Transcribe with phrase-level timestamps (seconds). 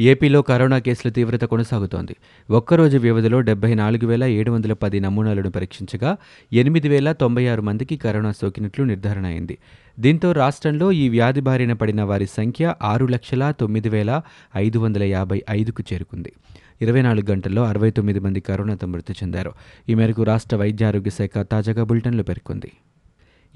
[0.00, 2.16] ఏపీలో కరోనా కేసుల తీవ్రత కొనసాగుతోంది.
[2.50, 6.16] ఒక్కరోజు వ్యవధిలో డెబ్బై నాలుగు వేల ఏడు వందల పది నమూనాలను పరీక్షించగా
[6.52, 9.58] ఎనిమిది వేల తొంభై ఆరు మందికి కరోనా సోకినట్లు నిర్ధారణ అయింది.
[10.00, 14.22] దీంతో రాష్ట్రంలో ఈ వ్యాధి బారిన పడిన వారి సంఖ్య ఆరు లక్షల తొమ్మిది వేల
[14.56, 16.32] ఐదు వందల యాభై ఐదుకు చేరుకుంది.
[16.82, 19.52] ఇరవై నాలుగు గంటల్లో అరవై తొమ్మిది మంది కరోనాతో మృతి చెందారు.
[19.88, 22.72] ఈ మేరకు రాష్ట్ర వైద్య ఆరోగ్య శాఖ తాజాగా బులెటిన్లో పేర్కొంది.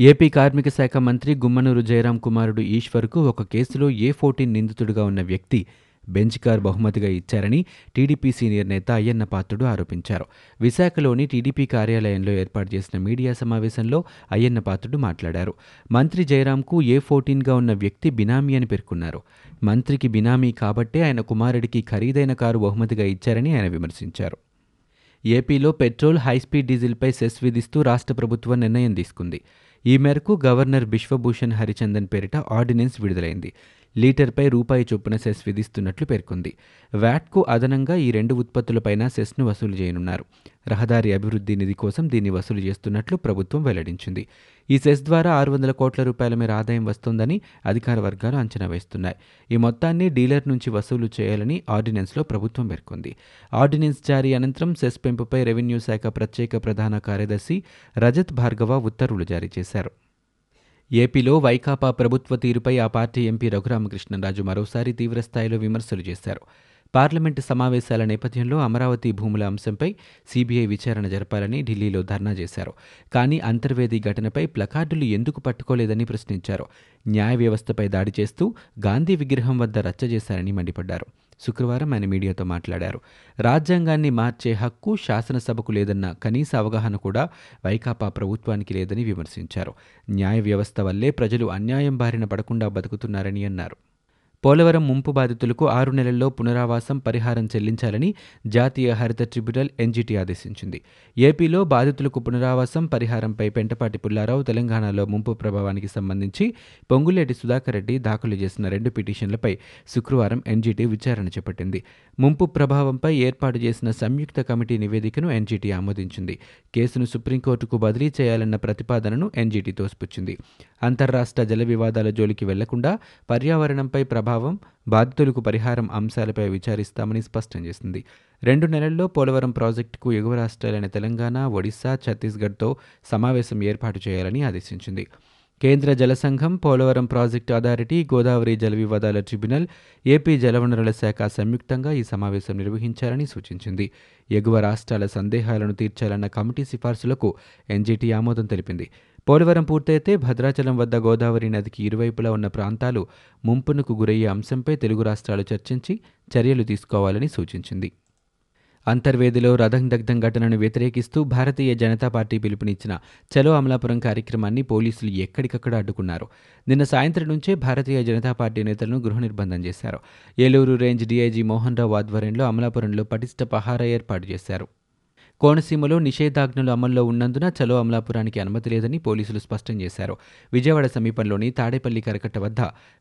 [0.01, 5.66] ఏపీ కార్మిక శాఖ మంత్రి గుమ్మనూరు జయరాం కుమారుడు ఈశ్వర్కు ఒక కేసులో ఏ ఫోర్టీన్ నిందితుడిగా ఉన్న వ్యక్తి
[6.09, 7.65] బెంచ్ కార్ బహుమతిగా ఇచ్చారని
[7.97, 10.24] టీడీపీ సీనియర్ నేత అయ్యన్న పాత్రుడు ఆరోపించారు.
[10.60, 15.55] విశాఖలోని టీడీపీ కార్యాలయంలో ఏర్పాటు చేసిన మీడియా సమావేశంలో అయ్యన్న పాత్రుడు మాట్లాడారు.
[15.93, 19.23] మంత్రి జయరాంకు ఏ ఫోర్టీన్గా ఉన్న వ్యక్తి బినామీ అని పేర్కొన్నారు.
[19.62, 24.37] మంత్రికి బినామీ కాబట్టే ఆయన కుమారుడికి ఖరీదైన కారు బహుమతిగా ఇచ్చారని ఆయన విమర్శించారు.
[25.27, 29.41] ఏపీలో పెట్రోల్ హైస్పీడ్ డీజిల్పై సెస్ విధిస్తూ రాష్ట్ర ప్రభుత్వం నిర్ణయం తీసుకుంది.
[29.87, 33.52] ఈ మేరకు గవర్నర్ బిశ్వభూషణ్ హరిచందన్ పేరిట ఆర్డినెన్స్ విడుదలైంది.
[33.96, 36.57] లీటర్పై రూపాయి చొప్పున సెస్ విధిస్తున్నట్లు పేర్కొంది.
[36.95, 40.24] వ్యాట్కు అదనంగా ఈ రెండు ఉత్పత్తులపైన సెస్ను వసూలు చేయనున్నారు.
[40.68, 44.26] రహదారి అభివృద్ధి నిధి కోసం దీన్ని వసూలు చేస్తున్నట్లు ప్రభుత్వం వెల్లడించింది.
[44.70, 49.16] ఈ సెస్ ద్వారా ఆరు వందల కోట్ల రూపాయల మేర ఆదాయం వస్తోందని అధికార వర్గాలు అంచనా వేస్తున్నాయి.
[49.51, 53.16] ఈ మొత్తాన్ని డీలర్ నుంచి వసూలు చేయాలని ఆర్డినెన్స్లో ప్రభుత్వం పేర్కొంది.
[53.54, 57.63] ఆర్డినెన్స్ జారీ అనంతరం సెస్ పెంపుపై రెవెన్యూ శాఖ ప్రత్యేక ప్రధాన కార్యదర్శి
[57.98, 59.90] రజత్ భార్గవ ఉత్తర్వులు జారీ చేశారు.
[60.95, 66.41] ఏపీలో వైకాపా ప్రభుత్వ తీరుపై ఆ పార్టీ ఎంపీ రఘురామకృష్ణరాజు మరోసారి తీవ్రస్థాయిలో విమర్శలు చేశారు.
[66.94, 69.94] పార్లమెంటు సమావేశాల నేపథ్యంలో అమరావతి భూముల అంశంపై
[70.28, 72.72] సీబీఐ విచారణ జరపాలని ఢిల్లీలో ధర్నా చేశారు.
[73.12, 76.66] కానీ అంతర్వేది ఘటనపై ప్లకార్డులు ఎందుకు పట్టుకోలేదని ప్రశ్నించారు.
[77.09, 78.54] న్యాయ వ్యవస్థపై దాడి చేస్తూ
[78.87, 81.06] గాంధీ విగ్రహం వద్ద రచ్చ చేశారని మండిపడ్డారు.
[81.47, 83.00] శుక్రవారం ఆయన మీడియాతో మాట్లాడారు.
[83.41, 87.28] రాజ్యాంగాన్ని మార్చే హక్కు శాసనసభకు లేదన్న కనీస అవగాహన కూడా
[87.66, 89.75] వైకాపా ప్రభుత్వానికి లేదని విమర్శించారు.
[90.10, 93.76] న్యాయ వ్యవస్థ వల్లే ప్రజలు అన్యాయం బారిన పడకుండా బతుకుతున్నారని అన్నారు.
[94.44, 98.14] పోలవరం ముంపు బాధితులకు ఆరు నెలల్లో పునరావాసం పరిహారం చెల్లించాలని
[98.47, 100.80] జాతీయ హరిత ట్రిబ్యునల్ ఎన్జీటీ ఆదేశించింది.
[101.19, 106.54] ఏపీలో బాధితులకు పునరావాసం పరిహారంపై పెంటపాటి పుల్లారావు తెలంగాణలో ముంపు ప్రభావానికి సంబంధించి
[106.91, 109.58] పొంగులేటి సుధాకర్ రెడ్డి దాఖలు చేసిన రెండు పిటిషన్లపై
[109.88, 111.84] శుక్రవారం ఎన్జీటీ విచారణ చేపట్టింది.
[112.20, 116.38] ముంపు ప్రభావంపై ఏర్పాటు చేసిన సంయుక్త కమిటీ నివేదికను ఎన్జీటీ ఆమోదించింది.
[116.74, 120.38] కేసును సుప్రీంకోర్టుకు బదిలీ చేయాలన్న ప్రతిపాదనను ఎన్జీటీ తోసిపుచ్చింది.
[120.82, 122.98] అంతర్రాష్ట్ర జల వివాదాల జోలికి వెళ్ళకుండా
[123.30, 128.04] పర్యావరణంపై ప్రభావం ప్రభావం బాధితులకు పరిహారం అంశాలపై విచారిస్తామని స్పష్టం చేసింది.
[128.43, 135.06] రెండు నెలల్లో పోలవరం ప్రాజెక్టుకు ఎగువ రాష్ట్రాలైన తెలంగాణ ఒడిశా ఛత్తీస్గఢ్తో సమావేశం ఏర్పాటు చేయాలని ఆదేశించింది.
[135.62, 139.66] కేంద్ర జల సంఘం పోలవరం ప్రాజెక్టు అథారిటీ గోదావరి జల వివాదాల ట్రిబ్యునల్
[140.06, 143.91] ఏపీ జలవనరుల శాఖ సంయుక్తంగా ఈ సమావేశం నిర్వహించాలని సూచించింది.
[144.31, 147.34] ఎగువ రాష్ట్రాల సందేహాలను తీర్చాలన్న కమిటీ సిఫార్సులకు
[147.71, 148.91] ఎన్జీటీ ఆమోదం తెలిపింది.
[149.28, 153.06] పోలవరం పూర్తయితే భద్రాచలం వద్ద గోదావరి నదికి ఇరువైపులా ఉన్న ప్రాంతాలు
[153.44, 156.00] ముంపునకు గురయ్యే అంశంపై తెలుగు రాష్ట్రాలు చర్చించి
[156.37, 157.93] చర్యలు తీసుకోవాలని సూచించింది.
[158.87, 162.99] అంతర్వేదిలో రథం దగ్ధం ఘటనను వ్యతిరేకిస్తూ భారతీయ జనతా పార్టీ పిలుపునిచ్చిన
[163.33, 166.27] చలో అమలాపురం కార్యక్రమాన్ని పోలీసులు ఎక్కడికక్కడ అడ్డుకున్నారు.
[166.69, 169.99] నిన్న సాయంత్రం నుంచే భారతీయ జనతా పార్టీ నేతలను గృహ నిర్బంధం చేశారు.
[170.39, 174.69] ఏలూరు రేంజ్ డీఐజీ మోహన్ రావు ఆధ్వర్యంలో అమలాపురంలో పటిష్ట పహారా ఏర్పాటు చేశారు.
[175.42, 180.16] కోనసీమలో నిషేధాజ్ఞలు అమల్లో ఉన్నందున చలో అమలాపురానికి అనుమతి లేదని పోలీసులు స్పష్టం చేశారు.
[180.53, 182.56] విజయవాడ సమీపంలోని తాడేపల్లి కరకట్ట వద్ద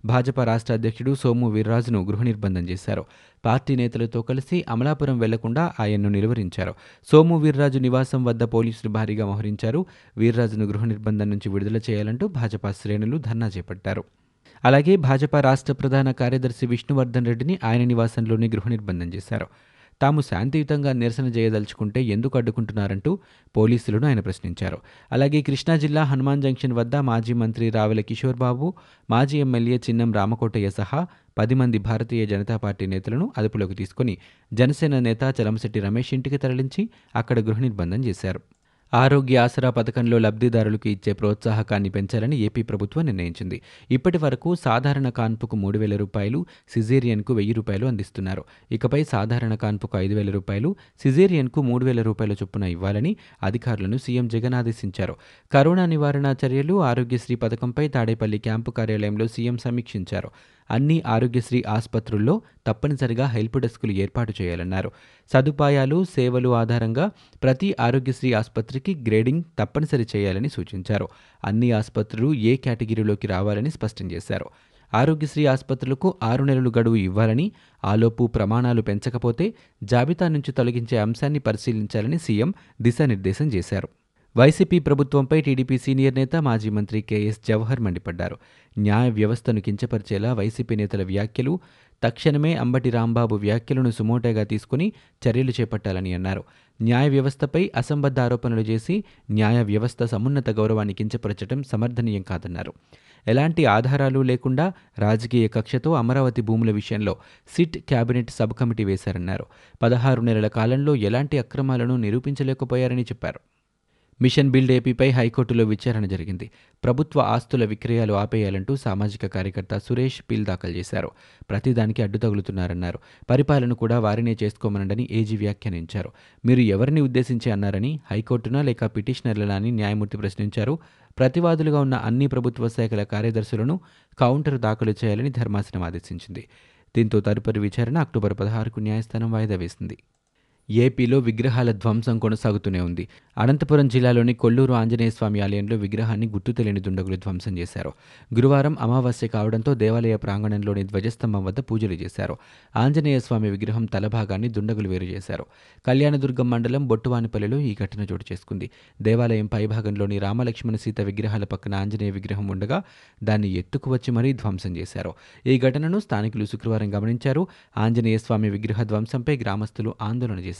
[0.05, 3.05] భాజపా రాష్ట్ర అధ్యక్షుడు సోము వీర్రాజును గృహ నిర్బంధం చేశారు.
[3.45, 6.73] పార్టీ నేతలతో కలిసి అమలాపురం వెళ్ళకుండా ఆయన్ను నిలువరించారు.
[7.11, 9.85] సోము వీర్రాజు నివాసం వద్ద పోలీసులు భారీగా మోహరించారు.
[10.17, 14.03] వీర్రాజును గృహ నిర్బంధం నుంచి విడుదల చేయాలంటూ భాజపా శ్రేణులు ధర్నా చేపట్టారు.
[14.65, 19.47] అలాగే భాజపా రాష్ట్ర ప్రధాన కార్యదర్శి విష్ణువర్ధన్ రెడ్డిని ఆయన నివాసంలోనే గృహ నిర్బంధం చేశారు.
[20.01, 23.19] తాము శాంతియుతంగా నిరసన చేయదలుచుకుంటే ఎందుకు అడ్డుకుంటున్నారంటూ
[23.57, 24.77] పోలీసులను ఆయన ప్రశ్నించారు.
[25.11, 28.73] అలాగే కృష్ణా జిల్లా హనుమాన్ జంక్షన్ వద్ద మాజీ మంత్రి రావెల కిషోర్ బాబు
[29.09, 31.07] మాజీ ఎమ్మెల్యే చిన్నం రామకోటయ్య సహా
[31.37, 34.17] పది మంది భారతీయ జనతా పార్టీ నేతలను అదుపులోకి తీసుకుని
[34.53, 38.41] జనసేన నేత చలంశెట్టి రమేష్ ఇంటికి తరలించి అక్కడ గృహ నిర్బంధం చేశారు.
[38.93, 43.61] ఆరోగ్య ఆసరా పథకంలో లబ్ధిదారులకు ఇచ్చే ప్రోత్సాహకాన్ని పెంచాలని ఏపీ ప్రభుత్వం నిర్ణయించింది.
[43.91, 48.43] ఇప్పటి వరకు సాధారణ కాన్పుకు మూడు వేల రూపాయలు సిజేరియన్కు వెయ్యి రూపాయలు అందిస్తున్నారు.
[48.71, 54.53] ఇకపై సాధారణ కాన్పుకు ఐదు వేల రూపాయలు సిజేరియన్కు మూడు వేల రూపాయల చొప్పున ఇవ్వాలని అధికారులను సీఎం జగన్
[54.53, 55.15] ఆదేశించారు.
[55.51, 60.31] కరోనా నివారణ చర్యలు ఆరోగ్యశ్రీ పథకంపై తాడేపల్లి క్యాంపు కార్యాలయంలో సీఎం సమీక్షించారు.
[60.71, 64.91] అన్ని ఆరోగ్యశ్రీ ఆసుపత్రుల్లో తప్పనిసరిగా హెల్ప్ డెస్కులు ఏర్పాటు చేయాలన్నారు.
[65.33, 67.11] సదుపాయాలు సేవలు ఆధారంగా
[67.43, 71.07] ప్రతి ఆరోగ్యశ్రీ ఆసుపత్రికి గ్రేడింగ్ తప్పనిసరి చేయాలని సూచించారు.
[71.45, 74.45] అన్ని ఆసుపత్రులు ఏ కేటగిరీలోకి రావాలని స్పష్టం చేశారు.
[74.93, 77.51] ఆరోగ్యశ్రీ ఆసుపత్రులకు ఆరు నెలలు గడువు ఇవ్వాలని
[77.83, 79.53] ఆలోపు ప్రమాణాలు పెంచకపోతే
[79.83, 83.89] జాబితా నుంచి తొలగించే అంశాన్ని పరిశీలించాలని సీఎం దిశానిర్దేశం చేశారు.
[84.37, 88.37] వైసీపీ ప్రభుత్వంపై టీడీపీ సీనియర్ నేత మాజీ మంత్రి కేఎస్ జవహర్ మండిపడ్డారు.
[88.79, 91.59] న్యాయ వ్యవస్థను కించపరిచేలా వైసీపీ నేతల వ్యాఖ్యలు
[92.03, 94.93] తక్షణమే అంబటి రాంబాబు వ్యాఖ్యలను సుమోటోగా తీసుకుని
[95.27, 96.43] చర్యలు చేపట్టాలని అన్నారు.
[96.81, 102.73] న్యాయ వ్యవస్థపై అసంబద్ధ ఆరోపణలు చేసి న్యాయ వ్యవస్థ సమున్నత గౌరవాన్ని కించపరచడం సమర్థనీయం కాదన్నారు.
[103.27, 107.17] ఎలాంటి ఆధారాలు లేకుండా రాజకీయ కక్షతో అమరావతి భూముల విషయంలో
[107.57, 109.45] సిట్ కేబినెట్ సబ్ కమిటీ వేశారన్నారు.
[109.81, 113.39] పదహారు నెలల కాలంలో ఎలాంటి అక్రమాలను నిరూపించలేకపోయారని చెప్పారు.
[114.21, 116.51] మిషన్ బిల్డ్ ఏపీపై హైకోర్టులో విచారణ జరిగింది.
[116.83, 121.11] ప్రభుత్వ ఆస్తుల విక్రయాలు ఆపేయాలంటూ సామాజిక కార్యకర్త సురేష్ పిల్ దాఖలు చేశారు.
[121.49, 122.99] ప్రతిదానికి అడ్డు తగులుతున్నారన్నారు.
[123.29, 126.11] పరిపాలన కూడా వారినే చేసుకోమనండని ఏజీ వ్యాఖ్యానించారు.
[126.45, 130.79] మీరు ఎవరిని ఉద్దేశించి అన్నారని హైకోర్టునా లేక పిటిషనర్లనా అని న్యాయమూర్తి ప్రశ్నించారు.
[131.19, 133.79] ప్రతివాదులుగా ఉన్న అన్ని ప్రభుత్వ శాఖల కార్యదర్శులను
[134.19, 136.47] కౌంటర్ దాఖలు చేయాలని ధర్మాసనం ఆదేశించింది.
[136.97, 139.97] దీంతో తదుపరి విచారణ అక్టోబర్ పదహారుకు న్యాయస్థానం వాయిదా వేసింది.
[140.69, 143.07] ఏపీలో విగ్రహాల ధ్వంసం కొనసాగుతూనే ఉంది.
[143.37, 147.93] అనంతపురం జిల్లాలోని కొల్లూరు ఆంజనేయ స్వామి ఆలయంలో విగ్రహాన్ని గుర్తు తెలియని దుండగులు ధ్వంసం చేశారు.
[148.35, 152.37] గురువారం అమావాస్య కావడంతో దేవాలయ ప్రాంగణంలోని ధ్వజస్తంభం వద్ద పూజలు చేశారు.
[152.75, 155.45] ఆంజనేయ స్వామి విగ్రహం తలభాగాన్ని దుండగులు వేరు చేశారు.
[155.85, 158.69] కళ్యాణదుర్గం మండలం బొట్టువానిపల్లిలో ఈ ఘటన చోటు చేసుకుంది.
[159.01, 162.83] దేవాలయం పైభాగంలోని రామలక్ష్మణ సీత విగ్రహాల పక్కన ఆంజనేయ విగ్రహం ఉండగా
[163.23, 165.13] దాన్ని ఎత్తుకు వచ్చి మరీ ధ్వంసం చేశారు.
[165.47, 167.47] ఈ ఘటనను స్థానికులు శుక్రవారం గమనించారు.
[167.77, 170.50] ఆంజనేయ స్వామి విగ్రహ ధ్వంసంపై గ్రామస్తులు ఆందోళన చేశారు.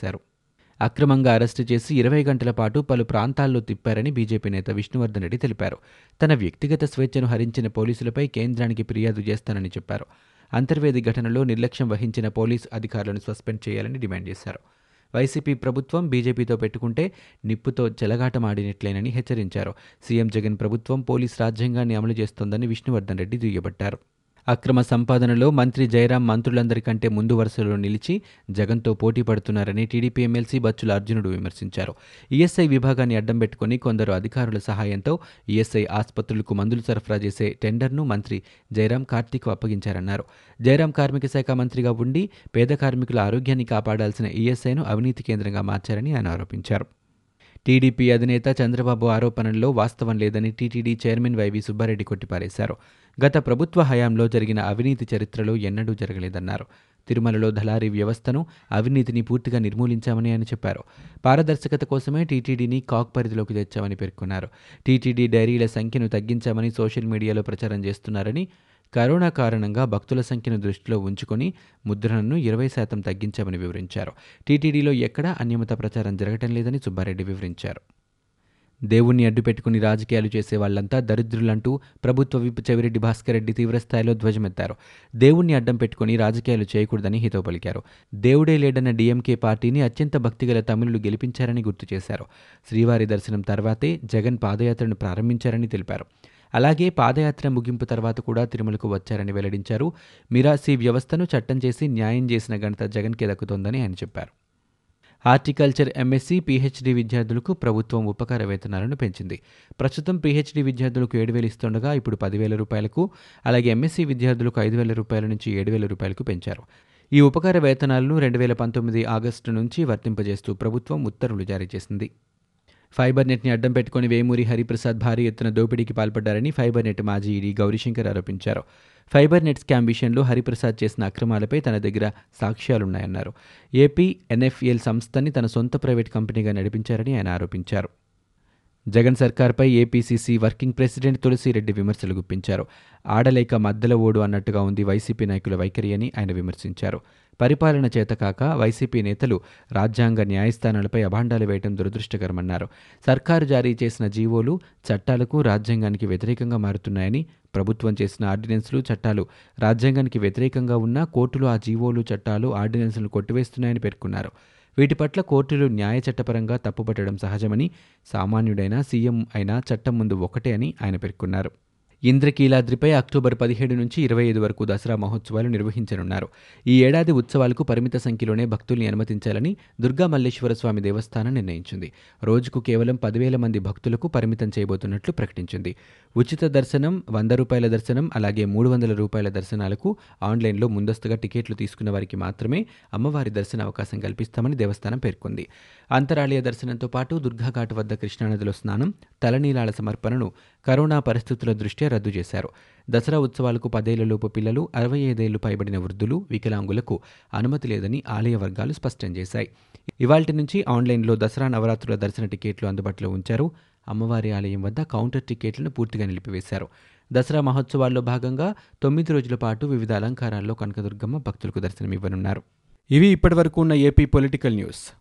[0.82, 5.78] అక్రమంగా అరెస్టు చేసి ఇరవై గంటల పాటు పలు ప్రాంతాల్లో తిప్పారని బీజేపీ నేత విష్ణువర్ధన్ రెడ్డి తెలిపారు.
[6.22, 10.06] తన వ్యక్తిగత స్వేచ్ఛను హరించిన పోలీసులపై కేంద్రానికి ఫిర్యాదు చేస్తానని చెప్పారు.
[10.54, 14.60] అంతర్వేది ఘటనలో నిర్లక్ష్యం వహించిన పోలీసు అధికారులను సస్పెండ్ చేయాలని డిమాండ్ చేశారు.
[15.16, 17.12] వైసీపీ ప్రభుత్వం బీజేపీతో పెట్టుకుంటే
[17.46, 19.74] నిప్పుతో చెలగాటమాడినట్లేనని హెచ్చరించారు.
[20.08, 23.98] సీఎం జగన్ ప్రభుత్వం పోలీస్ రాజ్యాంగాన్ని అమలు చేస్తోందని విష్ణువర్ధన్ రెడ్డి దుయ్యబట్టారు.
[24.48, 28.22] అక్రమ సంపాదనలో మంత్రి జయరాం మంత్రులందరికంటే ముందు వరుసలో నిలిచి
[28.52, 31.96] జగన్తో పోటీ పడుతున్నారని టీడీపీ ఎమ్మెల్సీ బచ్చుల అర్జునుడు విమర్శించారు.
[32.32, 38.42] ఈఎస్ఐ విభాగాన్ని అడ్డం పెట్టుకుని కొందరు అధికారుల సహాయంతో ఈఎస్ఐ ఆసుపత్రులకు మందులు సరఫరా చేసే టెండర్ను మంత్రి
[38.74, 40.24] జయరాం కార్తీక్ అప్పగించారన్నారు.
[40.62, 47.01] జయరాం కార్మిక శాఖ మంత్రిగా ఉండి పేద కార్మికుల ఆరోగ్యాన్ని కాపాడాల్సిన ఈఎస్ఐను అవినీతి కేంద్రంగా మార్చారని ఆయన ఆరోపించారు.
[47.66, 52.76] టీడీపీ అధినేత చంద్రబాబు ఆరోపణల్లో వాస్తవం లేదని టీటీడీ చైర్మన్ వైవి సుబ్బారెడ్డి కొట్టిపారేశారు.
[53.26, 56.66] గత ప్రభుత్వ హయాంలో జరిగిన అవినీతి చరిత్రలో ఎన్నడూ జరగలేదన్నారు.
[57.08, 60.84] తిరుమలలో దళారీ వ్యవస్థను అవినీతిని పూర్తిగా నిర్మూలించామని ఆయన చెప్పారు.
[61.26, 64.48] పారదర్శకత కోసమే టీటీడీని కాక్ పరిధిలోకి తెచ్చామని పేర్కొన్నారు.
[64.86, 68.48] టీటీడీ డైరీల సంఖ్యను తగ్గించామని సోషల్ మీడియాలో ప్రచారం చేస్తున్నారని
[68.94, 71.54] కరోనా కారణంగా భక్తుల సంఖ్యను దృష్టిలో ఉంచుకొని
[71.86, 74.12] ముద్రణను ఇరవై శాతం తగ్గించామని వివరించారు.
[74.48, 77.82] టీటీడీలో ఎక్కడా అన్యమత ప్రచారం జరగటం లేదని సుబ్బారెడ్డి వివరించారు.
[78.84, 84.76] దేవుణ్ణి అడ్డుపెట్టుకుని రాజకీయాలు చేసే వాళ్ళంతా దరిద్రులంటూ ప్రభుత్వ విప్ చెవిరెడ్డి భాస్కర్ రెడ్డి తీవ్రస్థాయిలో ధ్వజమెత్తారు.
[85.16, 87.84] దేవుణ్ణి అడ్డం పెట్టుకుని రాజకీయాలు చేయకూడదని హితో పలికారు.
[88.16, 92.26] దేవుడే లేడన్న డీఎంకే పార్టీని అత్యంత భక్తిగల తమిళులు గెలిపించారని గుర్తు చేశారు.
[92.70, 96.06] శ్రీవారి దర్శనం తర్వాతే జగన్ పాదయాత్రను ప్రారంభించారని తెలిపారు.
[96.54, 99.94] అలాగే పాదయాత్ర ముగింపు తర్వాత కూడా తిరుమలకు వచ్చారని వెల్లడించారు.
[100.32, 104.32] మిరాసీ వ్యవస్థను చట్టం చేసి న్యాయం చేసిన ఘనత జగన్కే దక్కుతోందని ఆయన చెప్పారు.
[105.26, 109.42] హార్టికల్చర్ ఎంఎస్సీ పీహెచ్డీ విద్యార్థులకు ప్రభుత్వం ఉపకార వేతనాలను పెంచింది.
[109.80, 113.12] ప్రస్తుతం పీహెచ్డీ విద్యార్థులకు ఏడు వేలు ఇస్తుండగా ఇప్పుడు పదివేల రూపాయలకు
[113.46, 116.64] అలాగే ఎంఎస్సీ విద్యార్థులకు ఐదు వేల రూపాయల నుంచి ఏడు వేల రూపాయలకు పెంచారు.
[117.14, 122.12] ఈ ఉపకార వేతనాలను రెండు వేల పంతొమ్మిది ఆగస్టు నుంచి వర్తింపజేస్తూ ప్రభుత్వం ఉత్తర్వులు జారీ చేసింది.
[122.98, 128.08] ఫైబర్ నెట్ని అడ్డం పెట్టుకుని వేమూరి హరిప్రసాద్ భారీ ఎత్తున దోపిడీకి పాల్పడ్డారని ఫైబర్ నెట్ మాజీ ఈడీ గౌరీశంకర్
[128.08, 128.64] ఆరోపించారు.
[129.14, 133.34] ఫైబర్ నెట్ స్కామ్ విషయంలో హరిప్రసాద్ చేసిన అక్రమాలపై తన దగ్గర సాక్ష్యాలున్నాయన్నారు.
[133.74, 137.90] ఏపీ ఎన్ఎఫ్ఎల్ సంస్థని తన సొంత ప్రైవేట్ కంపెనీగా నడిపించారని ఆయన ఆరోపించారు.
[138.88, 142.66] జగన్ సర్కార్పై ఏపీసీసీ వర్కింగ్ ప్రెసిడెంట్ తులసిరెడ్డి విమర్శలు గుప్పించారు.
[143.08, 147.02] ఆడలేక మద్దల ఓడు అన్నట్టుగా ఉంది వైసీపీ నాయకుల వైఖరి అని ఆయన విమర్శించారు.
[147.42, 152.68] పరిపాలన చేతకాక వైసీపీ నేతలు రాజ్యాంగ న్యాయస్థానాలపై అభాండాలు వేయడం దురదృష్టకరమన్నారు.
[153.08, 154.60] సర్కారు జారీ చేసిన జీవోలు
[154.94, 159.28] చట్టాలకు రాజ్యాంగానికి వ్యతిరేకంగా మారుతున్నాయని ప్రభుత్వం చేసిన ఆర్డినెన్స్లు చట్టాలు
[159.60, 164.32] రాజ్యాంగానికి వ్యతిరేకంగా ఉన్నా కోర్టులు ఆ జీవోలు చట్టాలు ఆర్డినెన్స్లను కొట్టివేస్తున్నాయని పేర్కొన్నారు.
[164.78, 167.68] వీటి పట్ల కోర్టులు న్యాయ చట్టపరంగా తప్పుపట్టడం సహజమని
[168.06, 171.52] సామాన్యుడైనా సీఎం అయినా చట్టం ముందు ఒకటే అని ఆయన పేర్కొన్నారు.
[172.04, 176.28] ఇంద్రకీలాద్రిపై అక్టోబర్ పదిహేడు నుంచి ఇరవై ఐదు వరకు దసరా మహోత్సవాలు నిర్వహించనున్నారు.
[176.68, 181.92] ఈ ఏడాది ఉత్సవాలకు పరిమిత సంఖ్యలోనే భక్తుల్ని అనుమతించాలని దుర్గా మల్లేశ్వర స్వామి దేవస్థానం నిర్ణయించింది.
[182.24, 185.76] రోజుకు కేవలం పదివేల మంది భక్తులకు పరిమితం చేయబోతున్నట్లు ప్రకటించింది.
[186.18, 192.18] ఉచిత దర్శనం వంద రూపాయల దర్శనం అలాగే మూడు వందల రూపాయల దర్శనాలకు ఆన్లైన్లో ముందస్తుగా టికెట్లు తీసుకున్న వారికి
[192.18, 195.48] మాత్రమే అమ్మవారి దర్శన అవకాశం కల్పిస్తామని దేవస్థానం పేర్కొంది.
[195.92, 198.94] అంతరాలయ దర్శనంతో పాటు దుర్గాఘాట్ వద్ద కృష్ణానదిలో స్నానం
[199.24, 200.32] తలనీలాల సమర్పణను
[200.68, 202.50] కరోనా పరిస్థితుల దృష్ట్యా రద్దు చేశారు.
[202.90, 207.00] దసరా ఉత్సవాలకు పదేళ్ళలోపు పిల్లలు అరవై ఐదేళ్ళు పైబడిన వృద్ధులు వికలాంగులకు
[207.34, 209.50] అనుమతి లేదని ఆలయ వర్గాలు స్పష్టం చేశాయి.
[210.02, 213.52] ఇవాల్టి నుంచి ఆన్లైన్లో దసరా నవరాత్రుల దర్శన టికెట్లు అందుబాటులో ఉంచారు.
[213.88, 216.68] అమ్మవారి ఆలయం వద్ద కౌంటర్ టికెట్లను పూర్తిగా నిలిపివేశారు.
[217.14, 222.42] దసరా మహోత్సవాల్లో భాగంగా తొమ్మిది రోజుల పాటు వివిధ అలంకారాల్లో కనకదుర్గమ్మ భక్తులకు దర్శనమివ్వనున్నారు.
[222.92, 225.01] ఇవి ఇప్పటివరకు ఉన్న ఏపీ పొలిటికల్ న్యూస్.